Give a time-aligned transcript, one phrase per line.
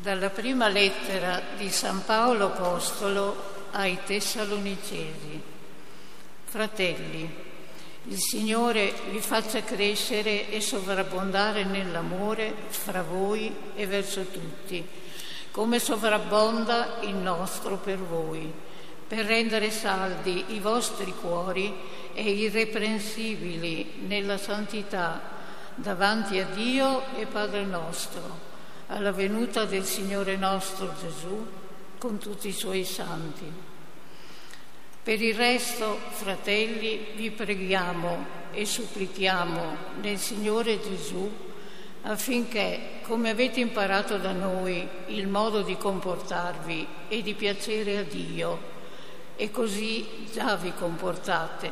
[0.00, 5.42] Dalla prima lettera di San Paolo Apostolo ai Tessalonicesi.
[6.44, 7.30] Fratelli,
[8.04, 14.82] il Signore vi faccia crescere e sovrabbondare nell'amore fra voi e verso tutti,
[15.50, 18.50] come sovrabbonda il nostro per voi,
[19.06, 21.74] per rendere saldi i vostri cuori
[22.14, 25.20] e irreprensibili nella santità
[25.74, 28.48] davanti a Dio e Padre nostro
[28.90, 31.46] alla venuta del Signore nostro Gesù
[31.96, 33.44] con tutti i suoi santi.
[35.02, 41.30] Per il resto, fratelli, vi preghiamo e supplichiamo nel Signore Gesù
[42.02, 48.78] affinché, come avete imparato da noi il modo di comportarvi e di piacere a Dio,
[49.36, 51.70] e così già vi comportate,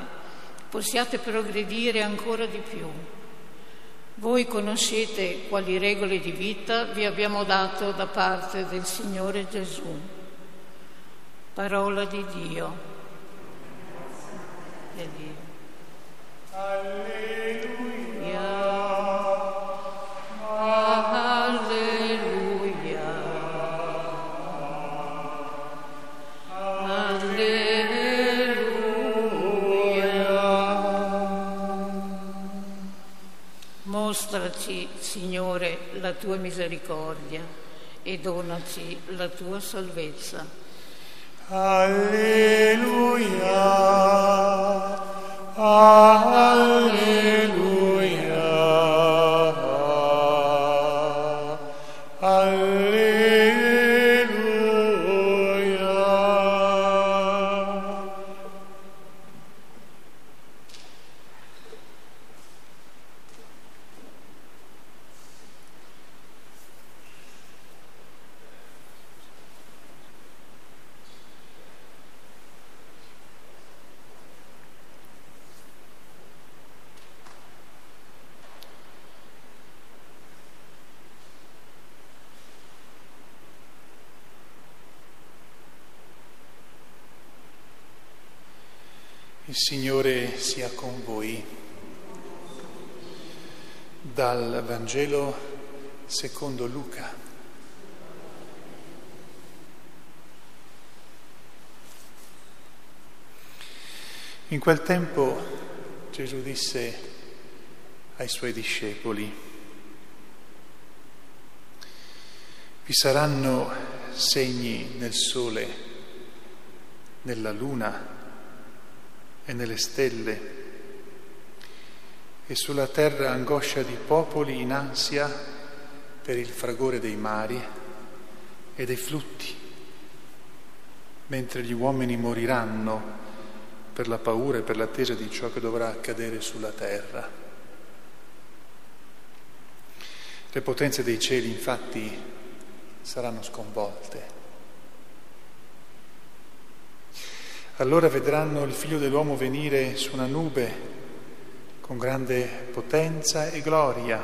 [0.70, 2.88] possiate progredire ancora di più
[4.18, 10.00] voi conoscete quali regole di vita vi abbiamo dato da parte del Signore Gesù.
[11.54, 12.86] Parola di Dio.
[16.52, 18.67] Alleluia.
[34.08, 37.42] Mostraci, Signore, la tua misericordia
[38.02, 40.46] e donaci la tua salvezza.
[41.48, 42.38] Alleluia.
[45.56, 46.98] Alleluia.
[89.48, 91.42] Il Signore sia con voi.
[94.02, 95.38] Dal Vangelo
[96.04, 97.14] secondo Luca.
[104.48, 105.40] In quel tempo
[106.10, 106.98] Gesù disse
[108.16, 109.34] ai suoi discepoli,
[112.84, 113.72] vi saranno
[114.12, 115.66] segni nel sole,
[117.22, 118.17] nella luna,
[119.48, 120.40] e nelle stelle,
[122.46, 125.26] e sulla terra angoscia di popoli in ansia
[126.22, 127.58] per il fragore dei mari
[128.74, 129.56] e dei flutti,
[131.28, 133.02] mentre gli uomini moriranno
[133.94, 137.26] per la paura e per l'attesa di ciò che dovrà accadere sulla terra.
[140.52, 142.20] Le potenze dei cieli infatti
[143.00, 144.37] saranno sconvolte
[147.80, 150.96] Allora vedranno il figlio dell'uomo venire su una nube
[151.80, 154.20] con grande potenza e gloria.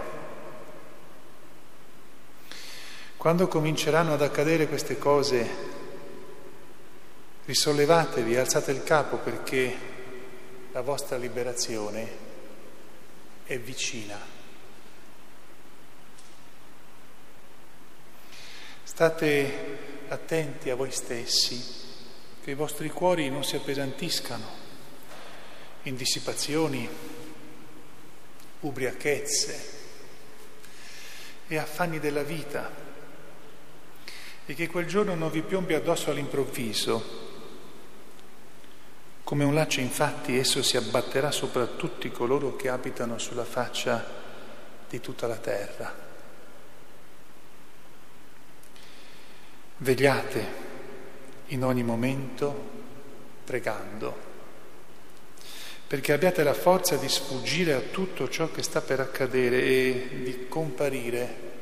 [3.17, 5.49] Quando cominceranno ad accadere queste cose,
[7.45, 9.77] risollevatevi, alzate il capo perché
[10.73, 12.09] la vostra liberazione
[13.45, 14.19] è vicina.
[18.83, 19.79] State
[20.09, 21.84] attenti a voi stessi
[22.45, 24.47] che i vostri cuori non si appesantiscano
[25.85, 26.87] in dissipazioni,
[28.61, 29.73] ubriachezze
[31.47, 32.71] e affanni della vita
[34.45, 37.23] e che quel giorno non vi piombi addosso all'improvviso.
[39.25, 44.07] Come un laccio infatti esso si abbatterà sopra tutti coloro che abitano sulla faccia
[44.87, 45.95] di tutta la terra.
[49.79, 50.64] Vegliate
[51.49, 52.71] in ogni momento
[53.45, 54.17] pregando,
[55.87, 60.49] perché abbiate la forza di sfuggire a tutto ciò che sta per accadere e di
[60.49, 61.53] comparire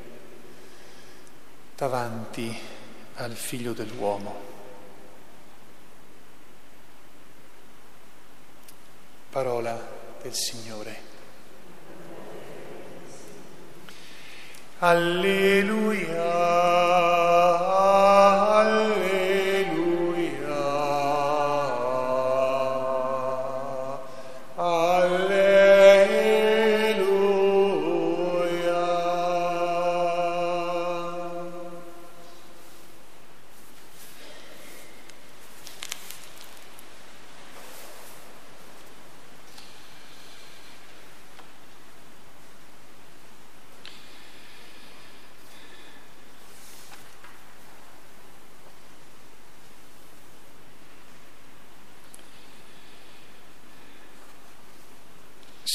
[1.77, 2.57] davanti
[3.15, 4.51] al figlio dell'uomo.
[9.31, 11.11] Parola del Signore.
[14.79, 16.42] Alleluia.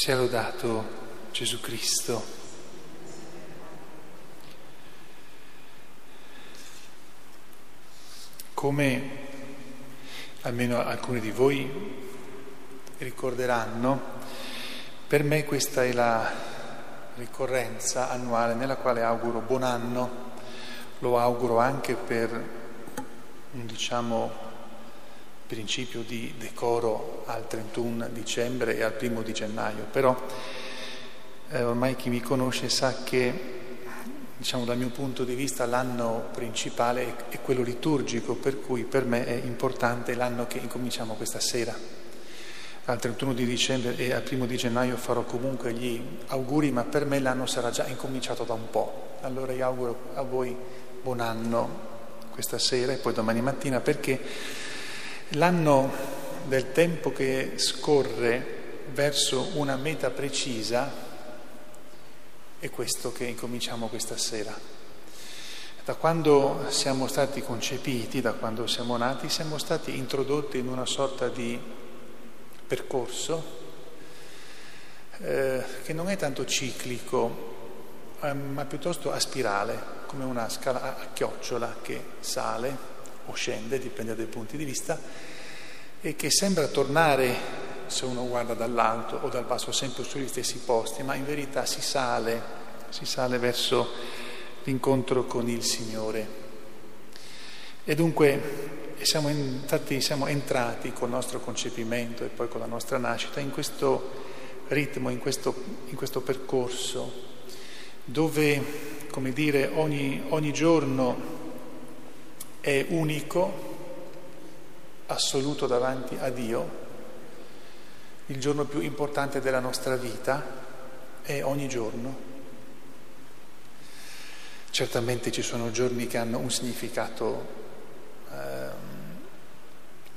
[0.00, 0.84] Sia lodato
[1.32, 2.22] Gesù Cristo.
[8.54, 9.10] Come
[10.42, 11.68] almeno alcuni di voi
[12.98, 14.00] ricorderanno,
[15.08, 16.30] per me questa è la
[17.16, 20.10] ricorrenza annuale nella quale auguro buon anno,
[21.00, 22.40] lo auguro anche per
[23.50, 24.47] diciamo
[25.48, 30.14] principio di decoro al 31 dicembre e al primo di gennaio, però
[31.48, 33.56] eh, ormai chi mi conosce sa che
[34.36, 39.24] diciamo dal mio punto di vista l'anno principale è, quello liturgico, per cui per me
[39.24, 41.74] è importante l'anno che incominciamo questa sera.
[42.84, 47.06] Al 31 di dicembre e al primo di gennaio farò comunque gli auguri, ma per
[47.06, 49.16] me l'anno sarà già incominciato da un po'.
[49.22, 50.54] Allora io auguro a voi
[51.02, 51.86] buon anno
[52.30, 54.20] questa sera e poi domani mattina perché
[55.32, 55.92] L'anno
[56.46, 60.90] del tempo che scorre verso una meta precisa
[62.58, 64.58] è questo che incominciamo questa sera.
[65.84, 71.28] Da quando siamo stati concepiti, da quando siamo nati, siamo stati introdotti in una sorta
[71.28, 71.60] di
[72.66, 73.56] percorso
[75.18, 77.56] eh, che non è tanto ciclico,
[78.22, 82.96] eh, ma piuttosto a spirale, come una scala a chiocciola che sale
[83.28, 85.00] o scende, dipende dai punti di vista,
[86.00, 91.02] e che sembra tornare, se uno guarda dall'alto o dal basso, sempre sugli stessi posti,
[91.02, 92.40] ma in verità si sale,
[92.90, 93.88] si sale verso
[94.64, 96.46] l'incontro con il Signore.
[97.84, 103.40] E dunque siamo, infatti siamo entrati col nostro concepimento e poi con la nostra nascita
[103.40, 104.26] in questo
[104.68, 105.54] ritmo, in questo,
[105.86, 107.26] in questo percorso,
[108.04, 111.37] dove, come dire, ogni, ogni giorno
[112.68, 113.76] è unico,
[115.06, 116.86] assoluto davanti a Dio,
[118.26, 120.44] il giorno più importante della nostra vita
[121.22, 122.26] è ogni giorno.
[124.68, 127.46] Certamente ci sono giorni che hanno un significato
[128.30, 128.68] eh,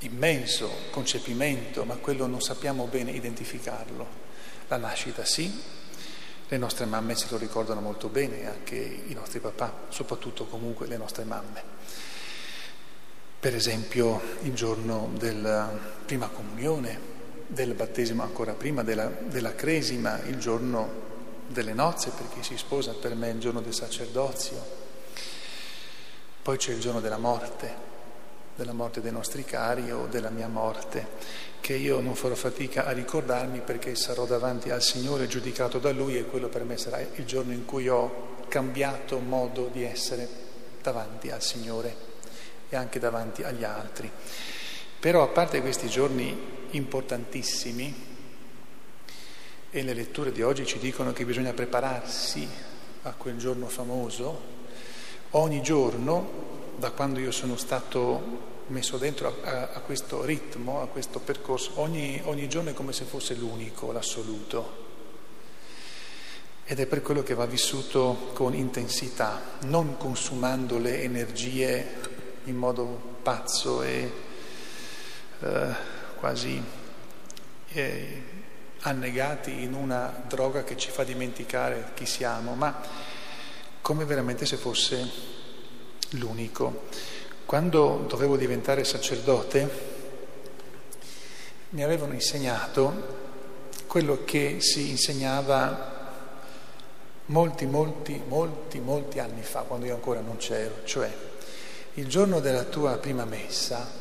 [0.00, 4.06] immenso, concepimento, ma quello non sappiamo bene identificarlo.
[4.68, 5.50] La nascita sì,
[6.48, 10.98] le nostre mamme se lo ricordano molto bene, anche i nostri papà, soprattutto comunque le
[10.98, 12.11] nostre mamme
[13.42, 15.68] per esempio il giorno della
[16.06, 16.96] prima comunione,
[17.48, 20.88] del battesimo ancora prima, della, della cresima, il giorno
[21.48, 24.64] delle nozze per chi si sposa, per me il giorno del sacerdozio.
[26.40, 27.74] Poi c'è il giorno della morte,
[28.54, 31.04] della morte dei nostri cari o della mia morte,
[31.58, 36.16] che io non farò fatica a ricordarmi perché sarò davanti al Signore giudicato da Lui
[36.16, 40.28] e quello per me sarà il giorno in cui ho cambiato modo di essere
[40.80, 42.10] davanti al Signore
[42.72, 44.10] e anche davanti agli altri.
[44.98, 46.34] Però a parte questi giorni
[46.70, 48.10] importantissimi,
[49.70, 52.48] e le letture di oggi ci dicono che bisogna prepararsi
[53.02, 54.40] a quel giorno famoso,
[55.30, 61.18] ogni giorno, da quando io sono stato messo dentro a, a questo ritmo, a questo
[61.18, 64.80] percorso, ogni, ogni giorno è come se fosse l'unico, l'assoluto.
[66.64, 72.11] Ed è per quello che va vissuto con intensità, non consumando le energie
[72.44, 72.84] in modo
[73.22, 74.12] pazzo e
[75.40, 75.74] eh,
[76.18, 76.62] quasi
[77.72, 78.22] eh,
[78.80, 82.80] annegati in una droga che ci fa dimenticare chi siamo, ma
[83.80, 85.10] come veramente se fosse
[86.10, 86.84] l'unico.
[87.46, 89.90] Quando dovevo diventare sacerdote
[91.70, 93.20] mi avevano insegnato
[93.86, 96.00] quello che si insegnava
[97.26, 101.30] molti, molti, molti, molti anni fa, quando io ancora non c'ero, cioè
[101.94, 104.00] il giorno della tua prima messa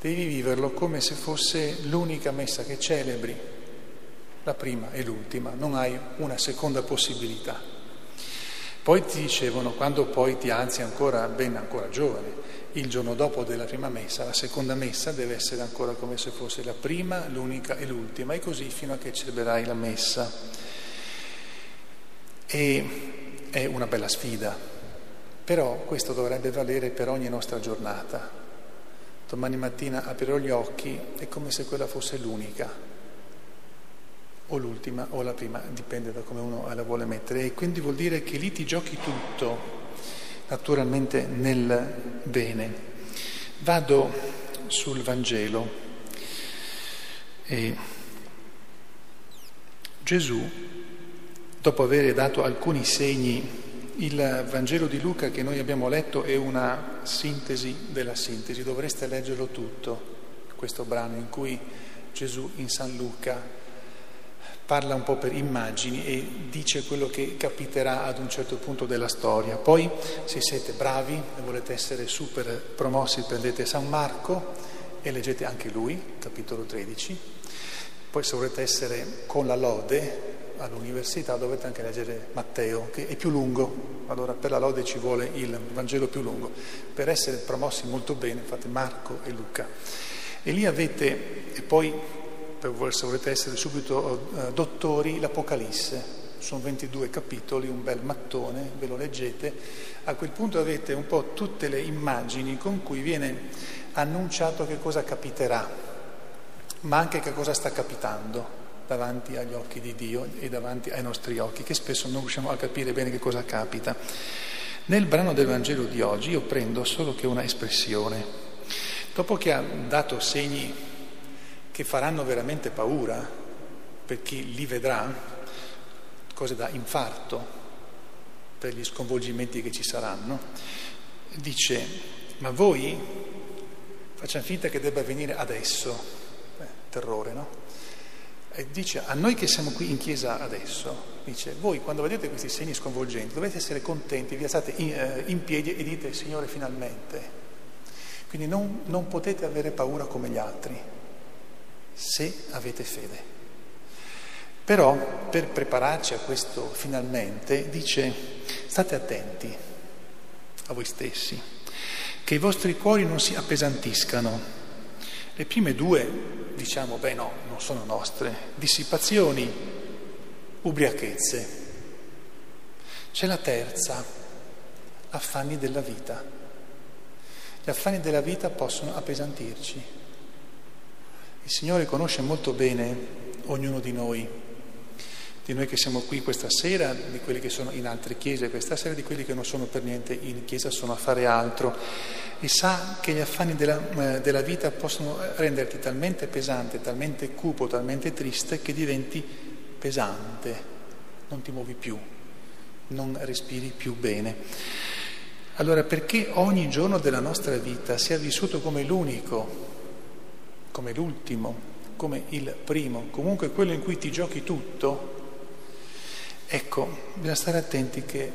[0.00, 3.36] devi viverlo come se fosse l'unica messa che celebri,
[4.44, 7.60] la prima e l'ultima, non hai una seconda possibilità.
[8.82, 12.40] Poi ti dicevano, quando poi ti alzi ancora, ben ancora giovane,
[12.72, 16.64] il giorno dopo della prima messa, la seconda messa deve essere ancora come se fosse
[16.64, 20.32] la prima, l'unica e l'ultima, e così fino a che celebrerai la messa.
[22.46, 24.71] E è una bella sfida,
[25.44, 28.30] però questo dovrebbe valere per ogni nostra giornata.
[29.28, 32.70] Domani mattina aprirò gli occhi, è come se quella fosse l'unica,
[34.48, 37.44] o l'ultima o la prima, dipende da come uno la vuole mettere.
[37.44, 39.58] E quindi vuol dire che lì ti giochi tutto,
[40.48, 42.90] naturalmente nel bene.
[43.60, 44.10] Vado
[44.66, 45.68] sul Vangelo
[47.44, 47.76] e
[50.02, 50.50] Gesù,
[51.60, 57.00] dopo aver dato alcuni segni il Vangelo di Luca che noi abbiamo letto è una
[57.02, 60.00] sintesi della sintesi, dovreste leggerlo tutto,
[60.56, 61.58] questo brano in cui
[62.12, 63.60] Gesù in San Luca
[64.64, 69.08] parla un po' per immagini e dice quello che capiterà ad un certo punto della
[69.08, 69.56] storia.
[69.56, 69.90] Poi,
[70.24, 74.54] se siete bravi e volete essere super promossi, prendete San Marco
[75.02, 77.18] e leggete anche lui, capitolo 13.
[78.10, 80.31] Poi, se volete essere con la lode
[80.62, 84.00] all'università, dovete anche leggere Matteo, che è più lungo.
[84.06, 86.50] Allora, per la lode ci vuole il Vangelo più lungo.
[86.94, 89.66] Per essere promossi molto bene, fate Marco e Luca.
[90.42, 91.92] E lì avete, e poi
[92.60, 96.20] se volete essere subito eh, dottori, l'Apocalisse.
[96.38, 99.52] Sono 22 capitoli, un bel mattone, ve lo leggete.
[100.04, 103.48] A quel punto avete un po' tutte le immagini con cui viene
[103.92, 105.68] annunciato che cosa capiterà,
[106.80, 111.38] ma anche che cosa sta capitando davanti agli occhi di Dio e davanti ai nostri
[111.38, 113.96] occhi, che spesso non riusciamo a capire bene che cosa capita.
[114.86, 118.24] Nel brano del Vangelo di oggi io prendo solo che una espressione.
[119.14, 120.74] Dopo che ha dato segni
[121.70, 123.28] che faranno veramente paura
[124.04, 125.14] per chi li vedrà,
[126.34, 127.60] cose da infarto
[128.58, 130.38] per gli sconvolgimenti che ci saranno,
[131.36, 131.86] dice,
[132.38, 132.98] ma voi
[134.14, 135.98] facciamo finta che debba avvenire adesso,
[136.60, 137.61] eh, terrore, no?
[138.70, 142.74] Dice, a noi che siamo qui in chiesa adesso, dice, voi quando vedete questi segni
[142.74, 147.40] sconvolgenti dovete essere contenti, vi alzate in, eh, in piedi e dite, Signore, finalmente.
[148.28, 150.78] Quindi non, non potete avere paura come gli altri
[151.94, 153.30] se avete fede.
[154.64, 158.12] Però per prepararci a questo finalmente dice
[158.66, 159.54] state attenti
[160.66, 161.40] a voi stessi,
[162.24, 164.60] che i vostri cuori non si appesantiscano.
[165.34, 169.50] Le prime due diciamo, beh no, non sono nostre, dissipazioni,
[170.62, 171.60] ubriachezze.
[173.12, 174.04] C'è la terza,
[175.10, 176.22] affanni della vita.
[177.64, 179.82] Gli affanni della vita possono appesantirci.
[181.44, 182.96] Il Signore conosce molto bene
[183.46, 184.28] ognuno di noi,
[185.44, 188.76] di noi che siamo qui questa sera, di quelli che sono in altre chiese questa
[188.76, 191.76] sera, di quelli che non sono per niente in chiesa, sono a fare altro,
[192.38, 197.66] e sa che gli affanni della, eh, della vita possono renderti talmente pesante, talmente cupo,
[197.66, 199.22] talmente triste che diventi
[199.78, 200.70] pesante,
[201.28, 201.98] non ti muovi più,
[202.88, 204.36] non respiri più bene.
[205.56, 209.70] Allora perché ogni giorno della nostra vita sia vissuto come l'unico,
[210.70, 215.11] come l'ultimo, come il primo, comunque quello in cui ti giochi tutto,
[216.54, 218.30] ecco, bisogna stare attenti che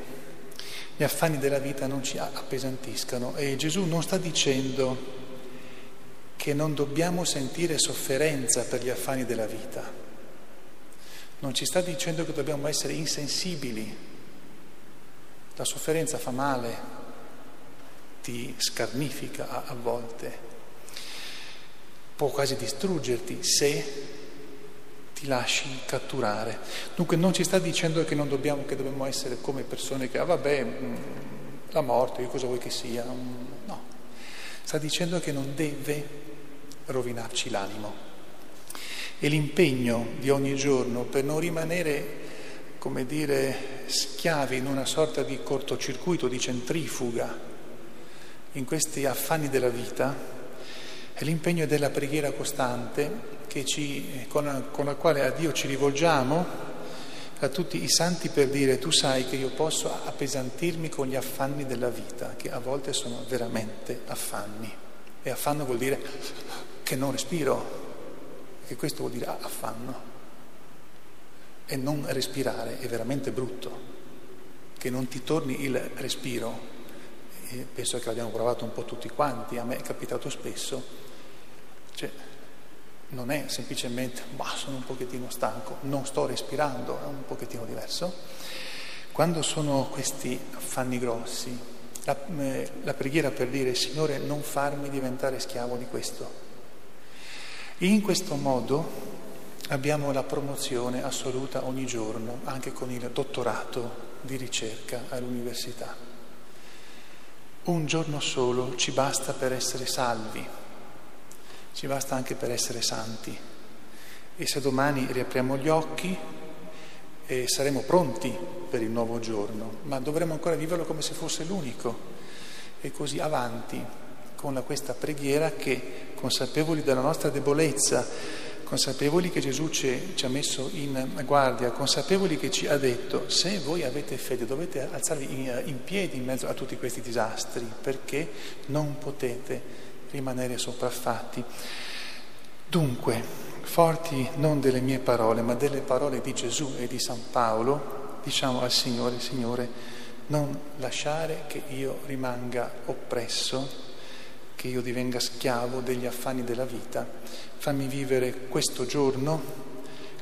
[0.96, 3.36] gli affanni della vita non ci appesantiscano.
[3.36, 5.16] E Gesù non sta dicendo
[6.36, 9.84] che non dobbiamo sentire sofferenza per gli affanni della vita,
[11.40, 13.96] non ci sta dicendo che dobbiamo essere insensibili,
[15.56, 16.76] la sofferenza fa male,
[18.24, 20.38] ti scarnifica a, a volte,
[22.16, 24.17] può quasi distruggerti se
[25.18, 26.60] ti lasci catturare.
[26.96, 30.64] Dunque non ci sta dicendo che dobbiamo, che dobbiamo essere come persone che, ah vabbè,
[30.64, 30.96] mm,
[31.70, 33.04] la morte, io cosa vuoi che sia?
[33.04, 33.82] Mm, no,
[34.62, 36.08] sta dicendo che non deve
[36.86, 38.06] rovinarci l'animo.
[39.20, 42.26] E l'impegno di ogni giorno per non rimanere,
[42.78, 47.46] come dire, schiavi in una sorta di cortocircuito, di centrifuga,
[48.52, 50.16] in questi affanni della vita,
[51.14, 56.46] è l'impegno della preghiera costante ci, con, con la quale a Dio ci rivolgiamo,
[57.40, 61.66] a tutti i santi per dire tu sai che io posso appesantirmi con gli affanni
[61.66, 64.72] della vita, che a volte sono veramente affanni.
[65.22, 66.00] E affanno vuol dire
[66.84, 67.86] che non respiro,
[68.66, 70.16] che questo vuol dire affanno.
[71.66, 73.80] E non respirare è veramente brutto,
[74.78, 76.76] che non ti torni il respiro.
[77.50, 81.06] E penso che l'abbiamo provato un po' tutti quanti, a me è capitato spesso
[81.98, 82.12] cioè,
[83.10, 88.14] non è semplicemente, ma sono un pochettino stanco, non sto respirando, è un pochettino diverso.
[89.12, 91.58] Quando sono questi affanni grossi,
[92.04, 96.46] la, eh, la preghiera per dire, Signore, non farmi diventare schiavo di questo.
[97.80, 99.16] In questo modo
[99.70, 105.96] abbiamo la promozione assoluta ogni giorno, anche con il dottorato di ricerca all'università.
[107.64, 110.46] Un giorno solo ci basta per essere salvi,
[111.78, 113.38] ci basta anche per essere santi.
[114.36, 116.18] E se domani riapriamo gli occhi
[117.28, 118.36] e saremo pronti
[118.68, 122.16] per il nuovo giorno, ma dovremo ancora viverlo come se fosse l'unico.
[122.82, 123.80] E così avanti
[124.36, 128.08] con questa preghiera che, consapevoli della nostra debolezza,
[128.64, 133.60] consapevoli che Gesù ci, ci, ha messo in guardia, consapevoli che ci ha detto se
[133.60, 138.30] voi avete fede dovete alzarvi in, in piedi in mezzo a tutti questi disastri perché
[138.66, 141.44] non potete rimanere sopraffatti.
[142.70, 143.24] Dunque,
[143.62, 148.62] forti non delle mie parole, ma delle parole di Gesù e di San Paolo, diciamo
[148.62, 149.70] al Signore, Signore,
[150.28, 153.86] non lasciare che io rimanga oppresso,
[154.56, 157.08] che io divenga schiavo degli affanni della vita.
[157.58, 159.66] Fammi vivere questo giorno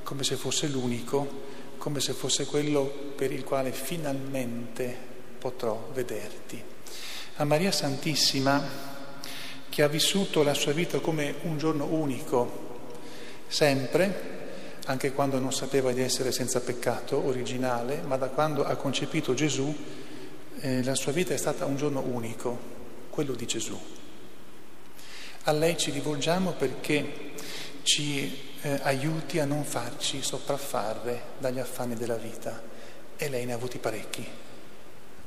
[0.03, 1.43] come se fosse l'unico,
[1.77, 2.83] come se fosse quello
[3.15, 4.95] per il quale finalmente
[5.39, 6.61] potrò vederti.
[7.37, 8.93] A Maria Santissima,
[9.75, 12.79] che ha vissuto la sua vita come un giorno unico,
[13.45, 19.33] sempre, anche quando non sapeva di essere senza peccato originale, ma da quando ha concepito
[19.33, 19.75] Gesù,
[20.61, 22.57] eh, la sua vita è stata un giorno unico,
[23.09, 23.77] quello di Gesù.
[25.43, 27.33] A lei ci rivolgiamo perché
[27.83, 32.63] ci eh, aiuti a non farci sopraffare dagli affanni della vita
[33.17, 34.25] e lei ne ha avuti parecchi,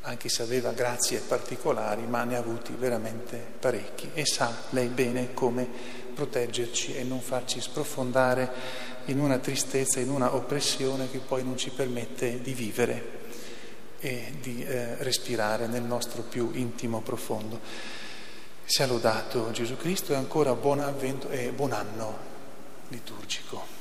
[0.08, 5.34] anche se aveva grazie particolari, ma ne ha avuti veramente parecchi e sa lei bene
[5.34, 5.68] come
[6.14, 8.50] proteggerci e non farci sprofondare
[9.06, 13.16] in una tristezza, in una oppressione che poi non ci permette di vivere
[14.00, 17.60] e di eh, respirare nel nostro più intimo profondo.
[18.64, 22.16] Sia lodato Gesù Cristo e ancora buon avvento e buon anno
[22.88, 23.77] liturgico.